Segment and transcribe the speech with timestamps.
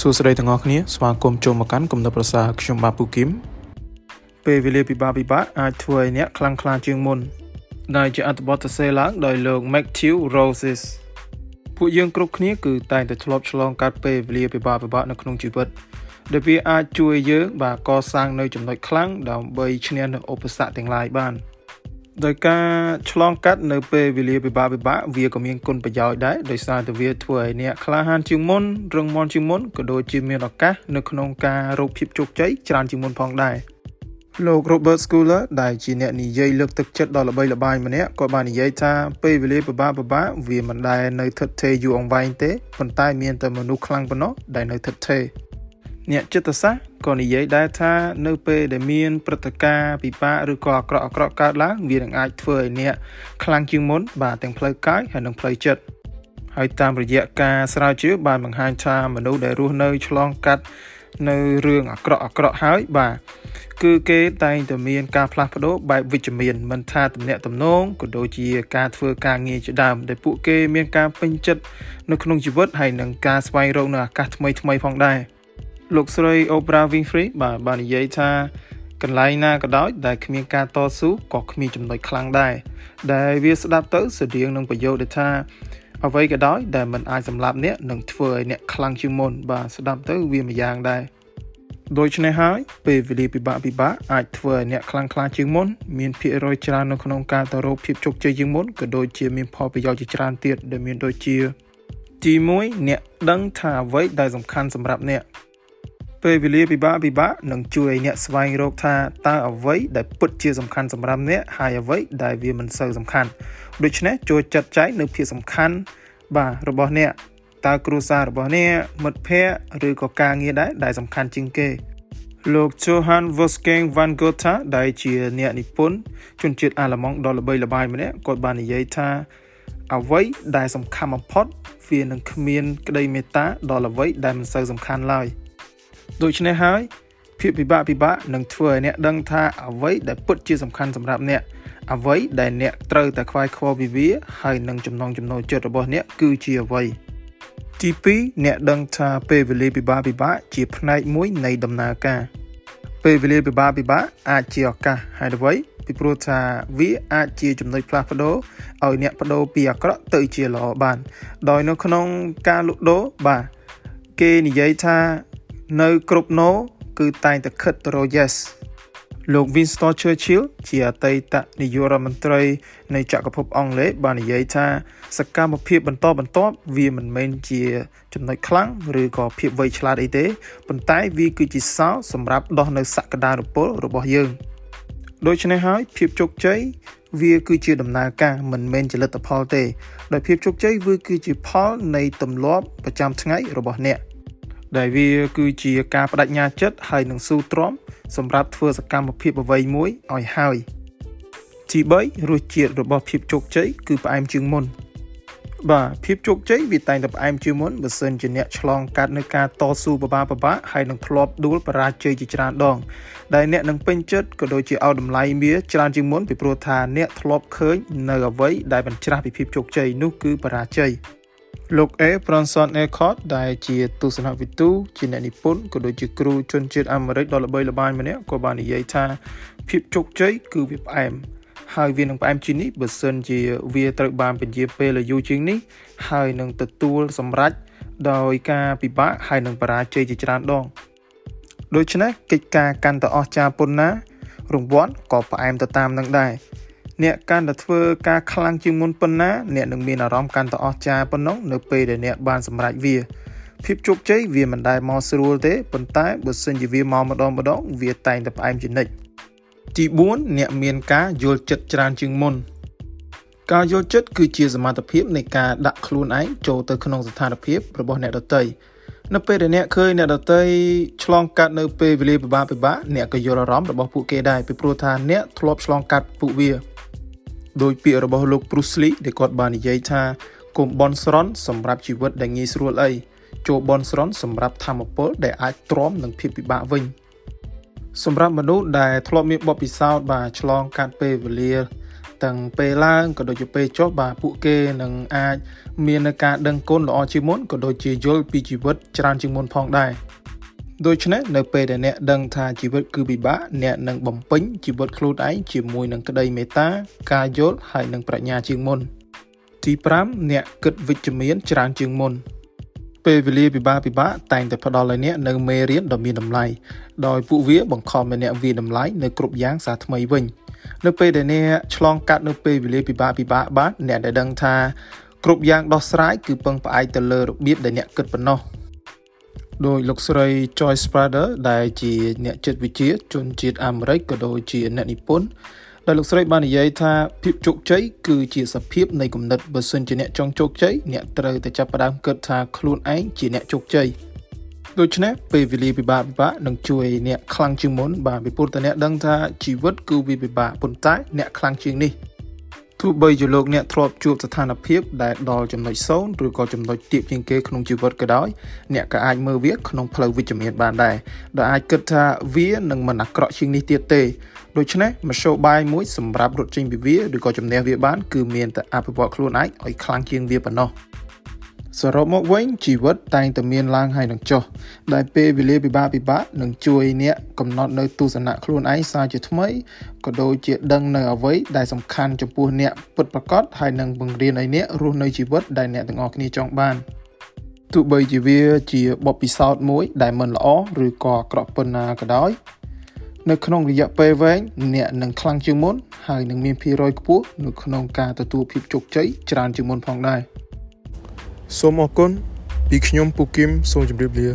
[0.00, 3.28] សួស្តីទាំងអស់គ្នាស្វាគមន៍ចូលមកកាន់គំនិតប្រសាខ្ញុំបាទពូគឹម
[4.46, 7.18] ពេលវេលាពិបាកពិបាកអាចធ្វើឲ្យអ្នកខ្លាំងខ្លាជាងមុន
[7.96, 10.80] ដែលជាអត្ថបទសរសេរឡើងដោយលោក Matthew Roses
[11.76, 15.68] ពួកយើងគ្រប់គ្នាគឺតែងតែធ្លាប់ឆ្លងកាត់ពេលវេលាពិបាកពិបាកនៅក្នុងជីវិត
[16.32, 21.34] ដែលវាអាចជួយយើងបាទកសាងនៅចំណុចខ្លាំងដើម្បីឈ្នះនៅឧបសគ្គទាំងឡាយបាន។
[22.22, 22.66] ដោយការ
[23.10, 28.62] ឆ្លងកាត់នៅពេលវេលាពិបាកពិបាកវាក៏មានគុណប្រយោជន៍ដែរដោយសារតែវាធ្វើឲ្យអ្នកក្លាហានជាងមុន
[28.96, 33.56] រឹងមាំជាងមុនក៏ដូចជាមានឱកាសនៅក្នុងការរកភាពជោគជ័យច្រើនជាងមុនផងដែរ
[34.46, 45.22] លោក Robert Schuller ដែលជាអ្នកនិយាយលើកទឹកចិត្តដ៏ល្បីល្បាញម្នាក់ក៏បាននិយាយថាពេលវេលាពិបាកពិបាកវាមិនដែលនៅថិតថេរយូរអង្វែងទេប៉ុន្តែមានតែមនុស្សខ្លាំងប៉ុណ្ណោះដែលនៅថិតថេរ
[46.12, 47.92] អ្នកចិត្តសាស្ត្រក៏និយាយដែរថា
[48.26, 52.94] នៅពេលដែលមានព្រឹត្តិការណ៍ពិបាកឬក៏អាក្រក់អាក្រក់កើតឡើងវានឹងអាចធ្វើឲ្យអ្នក
[53.44, 55.80] ខ្លាំងជាងមុនបាទទាំងផ្លូវកាយហើយនិងផ្លូវចិត្ត
[56.56, 60.62] ហើយតាមរយៈការស្រាវជ្រាវបានបង្ហាញថាមនុស្សដែលរស់នៅឆ្លងកាត់
[61.28, 63.14] នៅរឿងអាក្រក់អាក្រក់ហើយបាទ
[63.82, 71.62] គឺគេតែងតែមានការផ្លាស់ប្ដូរបែបវិជ្ជមានមិនថាទំនាក់ទំនងក៏ដូចជាការធ្វើការងារជាដើមដែលពួកគេមានការពេញចិត្ត
[72.10, 75.18] នៅក្នុងជីវិតហើយនិងការស្វែងរកនៅឱកាសថ្មីថ្មីផងដែរ
[75.96, 78.30] លោកស្រី Oprah Winfrey បាទបាននិយាយថា
[79.02, 82.54] កន្លែងណាក៏ដោយដែលគ្មានការតស៊ូក៏គ្មានចំណុចខ្លាំងដែរ
[83.12, 85.28] ដែលវាស្ដាប់ទៅស្តៀងនឹងប្រយោគដែលថា
[86.06, 91.02] អ្វីក៏ដោយដែលมันអាចសម្លាប់អ្នកនឹងធ្វើឲ្យអ្នកខ្លាំងជាងមុនបាទស្ដាប់ទៅវាម្យ៉ាងដែរ
[91.98, 95.66] ដូច្នេះហើយពេលវេលាពិបាកពិបាកអាចធ្វើឲ្យអ្នកខ្លាំងក្លាជាងមុន
[95.98, 101.36] មានភាគរយច្រើននៅក្នុងការទៅរកភាពជោគជ័យជាងមុនក៏ដូចជាមានផលប្រយោជន៍ជាច្រើនទៀតដែលមានដូចជា
[102.24, 103.00] ទី1អ្នក
[103.30, 105.22] ដឹងថាអ្វីដែលសំខាន់សម្រាប់អ្នក
[106.28, 108.94] ពេលវេលាពិបាកពិបាកនឹងជួយឲ្យអ្នកស្វែងរកថា
[109.26, 113.28] តើអ្វីដែលពិតជាសំខាន់សម្រាប់អ្នកហើយអ្វីដែលវាមិនសូវសំខាន់
[113.84, 115.74] ដូច្នេះចូលចាត់ចែងនៅភាពសំខាន់
[116.36, 117.10] បាទរបស់អ្នក
[117.66, 118.72] តើគ្រួសាររបស់អ្នក
[119.04, 121.68] មិត្តភ័ក្តិឬក៏ការងារដែរដែលសំខាន់ជាងគេ
[122.54, 125.96] លោក Johann Wolfgang van Goethe ដែលជាអ្នកនិពន្ធ
[126.42, 129.08] ជនជាតិអាល្លឺម៉ង់ដ៏ល្បីល្បាញម្នាក់គាត់បាននិយាយថា
[129.94, 130.20] អ្វី
[130.56, 131.46] ដែលសំខាន់បំផុត
[131.88, 135.28] វានឹងគ្មាន ក្តីមេត្តាដល់អ្វីដែលមិនសូវសំខាន់ឡើយ។
[136.22, 136.80] ដូច្នេះហើយ
[137.40, 141.42] ភាពពិបាកពិបាកនឹងធ្វើឲ្យអ្នកដឹងថាអ្វីដែលពិតជាសំខាន់សម្រាប់អ្នក
[141.92, 144.08] អ្វីដែលអ្នកត្រូវតែខ្វាយខ្វល់ពីវា
[144.40, 146.82] ហើយនឹងចំណងចំណូលចិត្តរបស់អ្នកគឺជាអ្វី
[147.80, 152.20] ទី2អ្នកដឹងថាពេលវេលាពិបាកពិបាកជាផ្នែកមួយនៃដំណើរការ
[153.04, 155.52] ពេលវេលាពិបាកពិបាកអាចជាឱកាសហើយអ្វី
[155.86, 156.38] ពីព្រោះថា
[156.78, 158.34] វាអាចជាចំណុចផ្លាស់ប្ដូរ
[158.84, 160.98] ឲ្យអ្នកបដូរពីអាក្រក់ទៅជាល្អបាន
[161.50, 162.06] ដោយនៅក្នុង
[162.48, 163.44] ការលក់ដូរបាទ
[164.20, 164.98] គេនិយាយថា
[165.80, 166.50] នៅគ្រប់ no
[166.98, 168.34] គឺតែងតែខិតទៅរក yes
[169.32, 172.42] លោក Winston Churchill ជាអតីតនាយករដ្ឋមន្ត្រី
[172.94, 174.66] នៃចក្រភពអង់គ្លេសបាននិយាយថា
[175.18, 177.62] សកម្មភាពបន្តបន្ទាប់វាមិនមែនជា
[178.14, 178.68] ចំណុចខ្លាំង
[179.02, 180.24] ឬក៏ភាពវៃឆ្លាតអីទេ
[180.68, 184.28] ប៉ុន្តែវាគឺជាសោសម្រាប់ដោះនៅសក្តានុពលរបស់យើង
[185.26, 186.58] ដូច្នេះហើយភាពជោគជ័យ
[187.20, 189.62] វាគឺជាដំណើរការមិនមែនជាលទ្ធផលទេ
[190.12, 194.00] ដោយភាពជោគជ័យវាគឺជាផលនៃទម្លាប់ប្រចាំថ្ងៃរបស់អ្នក។
[194.76, 197.72] ដែលវាគឺជាការបដិញ្ញាចិត្តហើយនឹងស៊ូទ្រាំ
[198.16, 200.56] សម្រាប់ធ្វើសកម្មភាពអ្វីមួយឲ្យហើយ
[201.70, 204.64] ទី3រសជាតិរបស់ភាពជោគជ័យគឺផ្អែមជាងមុន
[205.70, 212.78] បាទភាពជោគជ័យវាតែងតែផ្អែមជាងមុនបើសិនជាអ្នកឆ្លងកាត់នៅការតស៊ូបបាបបាហើយនឹងធ្លាប់ដួលបរាជ័យជាច្រើនដង
[213.34, 217.76] ដែលអ្នកនឹងពេញចិត្តក៏ដូចជាឲ្យតម្លៃវាច្រើនជាងមុនពីព្រោះថាអ្នកធ្លាប់ឃើញ
[218.08, 220.92] នៅអ្វីដែលមិនច្រាស់ពីភាពជោគជ័យនោះគឺបរាជ័យ
[221.76, 229.04] លោក A Bronson Alcott ដែលជាទស្សនវិទូជាអ្នកនិពន្ធក៏ដូចជាគ្រូជនជាតិអាមេរិកដ៏ល្បីល្បាញម្នាក់ក៏បាននិយាយថា
[229.68, 231.12] ភាពជោគជ័យគឺវាផ្អែម
[231.74, 233.40] ហើយវានឹងផ្អែមជាងនេះបើសិនជា
[233.74, 235.58] វាត្រូវបានពន្យាពេលយូរជាងនេះ
[236.08, 237.52] ហើយនឹងទទួលសម្រេច
[238.10, 240.64] ដោយការពិបាកហើយនឹងបរាជ័យជាច្រើនដង
[241.76, 243.88] ដូច្នេះកិច្ចការកាន់តែអស្ចារ្យប៉ុណ្ណា
[244.54, 246.32] រង្វាន់ក៏ផ្អែមទៅតាមនឹងដែរ
[247.02, 252.96] អ្នកកាន់តែធ្វើការខ្លាំងជាងមុនប៉ុណ្ណាអ្នកនឹងមានអារម្មណ៍កាន់តែអស្ចារ្យប៉ុណ្ណោះនៅពេលដែលអ្នកបានសម្រេចវា
[253.64, 258.90] ភាពជោគជ័យវាមិនដែលមកស្រួលទេប៉ុន្តែបើសិនជាវាមកម្ដងម្ដងវាតែងតែផ្អែមជានិច្ច
[259.76, 262.34] ទី4អ្នកមានការយល់ចិត្តច្រើនជាងមុន
[263.52, 268.42] ការយល់ចិត្តគឺជាសមត្ថភាពនៃការដាក់ខ្លួនឯងចូលទៅក្នុងស្ថានភាពរបស់អ្នកដទៃ
[269.14, 270.40] នៅពេលដែលអ្នកឃើញអ្នកដទៃ
[271.04, 276.50] ឆ្លងកាត់នៅពេលវេលាពិបាកពិបាកអ្នកក៏យល់អារម្មណ៍របស់ពួកគេដែរពីព្រោះថាអ្នកធ្លាប់ឆ្លងកាត់ពួកវា
[277.62, 280.02] ដោយពាក្យរបស់លោក Bruce Lee ដែលគាត់បាននិយាយថា
[280.58, 282.90] កុំបន់ស្រន់សម្រាប់ជីវិតដែលងាយស្រួលអី
[283.48, 286.82] ចូលបន់ស្រន់សម្រាប់ធម្មពលដែលអាចទ្រាំនឹងភាពពិបាកវិញ
[288.04, 291.54] សម្រាប់មនុស្សដែលធ្លាប់មានបទពិសោធន៍បាទឆ្លងកាត់ពេលវេលា
[292.24, 295.36] ទាំងពេលឡើងក៏ដូចជាពេលចុះបាទពួកគេនឹងអាច
[295.86, 299.90] មាននៅការដឹងគុណល្អជាងមុនក៏ដូចជាយល់ពីជីវិតច្រើនជាងមុនផងដែរ
[300.82, 306.68] ដូច្នេះនៅពេលដែលអ្នកដឹងថាជីវិតគឺពិបាកអ្នកនឹងបំពេញជីវិតខ្លួនឯងជាមួយនឹងក្តីមេត្តា
[307.12, 308.78] ការយល់ហើយនិងប្រាជ្ញាជាងមុន
[309.64, 312.12] ទី5អ្នកគិតវិជ្ជមានច្រើនជាងមុន
[313.06, 316.44] ពេលវេលាពិបាកពិបាកតែងតែផ្ដល់ឲ្យអ្នកនៅមេរៀនដ៏មានតម្លៃ
[317.06, 320.24] ដោយពួកវាបង្ខំឲ្យអ្នកវាតម្លៃនៅគ្រប់យ៉ាងសារថ្មីវិញ
[320.86, 324.54] នៅពេលដែលអ្នកឆ្លងកាត់នៅពេលវេលាពិបាកពិបាកបានអ្នកដែលដឹងថា
[325.24, 328.40] គ្រប់យ៉ាងដោះស្រាយគឺពឹងផ្អែកទៅលើរបៀបដែលអ្នកគិតប៉ុណ្ណោះ
[329.66, 330.26] ដោយលោកស្រី
[330.58, 331.92] Joyce Sprader ដែលជា
[332.24, 335.26] អ្នកចិត្តវិទ្យាជនជាតិអាមេរិកក៏ដូចជាអ្នកនិពន្ធ
[335.86, 336.92] ដែលលោកស្រីបាននិយាយថា
[337.22, 343.88] ភាពជោគជ័យគឺជាសភាពនៃគំនិតបើសិនជាអ្នកចង់ជោគជ័យអ្នកត្រូវតែចាប់ផ្ដើមគិតថាខ្លួនឯងជាអ្នកជោគជ័យ
[344.80, 349.14] ដូច្នេះពេលវេលាពិបាកពិបាកនឹងជួយអ្នកខ្លាំងជាងមុនបាទពីព្រោះតែអ្នកដឹងថា
[349.44, 351.92] ជីវិតគឺវាពិបាកប៉ុន្តែអ្នកខ្លាំងជាងនេះ
[352.80, 358.28] ទោះបីជាលោកអ្នកធ្លាប់ជួបស្ថានភាពដែលដល់ចំណុច0ឬក៏ចំណុចទាបជាងគេក្នុងជីវិតក៏ដោយ
[358.74, 360.96] អ្នកក៏អាចមើលវាក្នុងផ្លូវវិជ្ជមានបានដែរ
[361.38, 362.04] ដែលអាចគិតថា
[362.36, 364.02] វានឹងមិនអាក្រក់ជាងនេះទៀតទេ
[364.58, 370.70] ដូច្នេះមធ្យោបាយមួយសម្រាប់រត់ចេញពីវាឬក៏ជំនះវាបានគឺមានតែអភិវឌ្ឍខ្លួនឯងឲ្យខ្លាំងជាងវាប៉ុណ្ណោះ
[371.80, 374.42] សរុបមកវិញជីវិតតែងតែមានឡើងហើយនឹងចុះ
[374.94, 379.48] ដែលពេលវេលាពិបាកពិបាកនឹងជួយអ្នកកំណត់នៅទស្សនៈខ្លួនឯងសារជាថ្មី
[380.04, 386.74] ក៏ដូចជាដឹងនៅអ្វីដែលសំខាន់ចំពោះអ្នកពិតប្រាកដហើយនឹងបង្រៀនឲ្យអ្នករស់នៅជីវិតដែលអ្នកទាំងអស់គ្នាចង់បាន
[387.74, 388.40] ទោះបីជាវា
[388.72, 390.46] ជាបបពិសោធន៍មួយ ដែលមិនល្អ
[390.86, 392.30] ឬក៏អាក្រក់ប៉ុណ្ណាក៏ដោយ
[393.30, 394.40] នៅក្នុងរយៈពេលវែង
[394.74, 395.74] អ្នកនឹងខ្លាំងជាងមុន
[396.08, 400.20] ហើយនឹងមានភាគរយខ្ពស់នៅក្នុងការទទួលភាពជោគជ័យច្រើនជាងមុនផងដែរ
[401.58, 402.10] សូមអរគុណ
[402.68, 404.28] ពីខ្ញុំពូគឹមសូមជម្រាបលា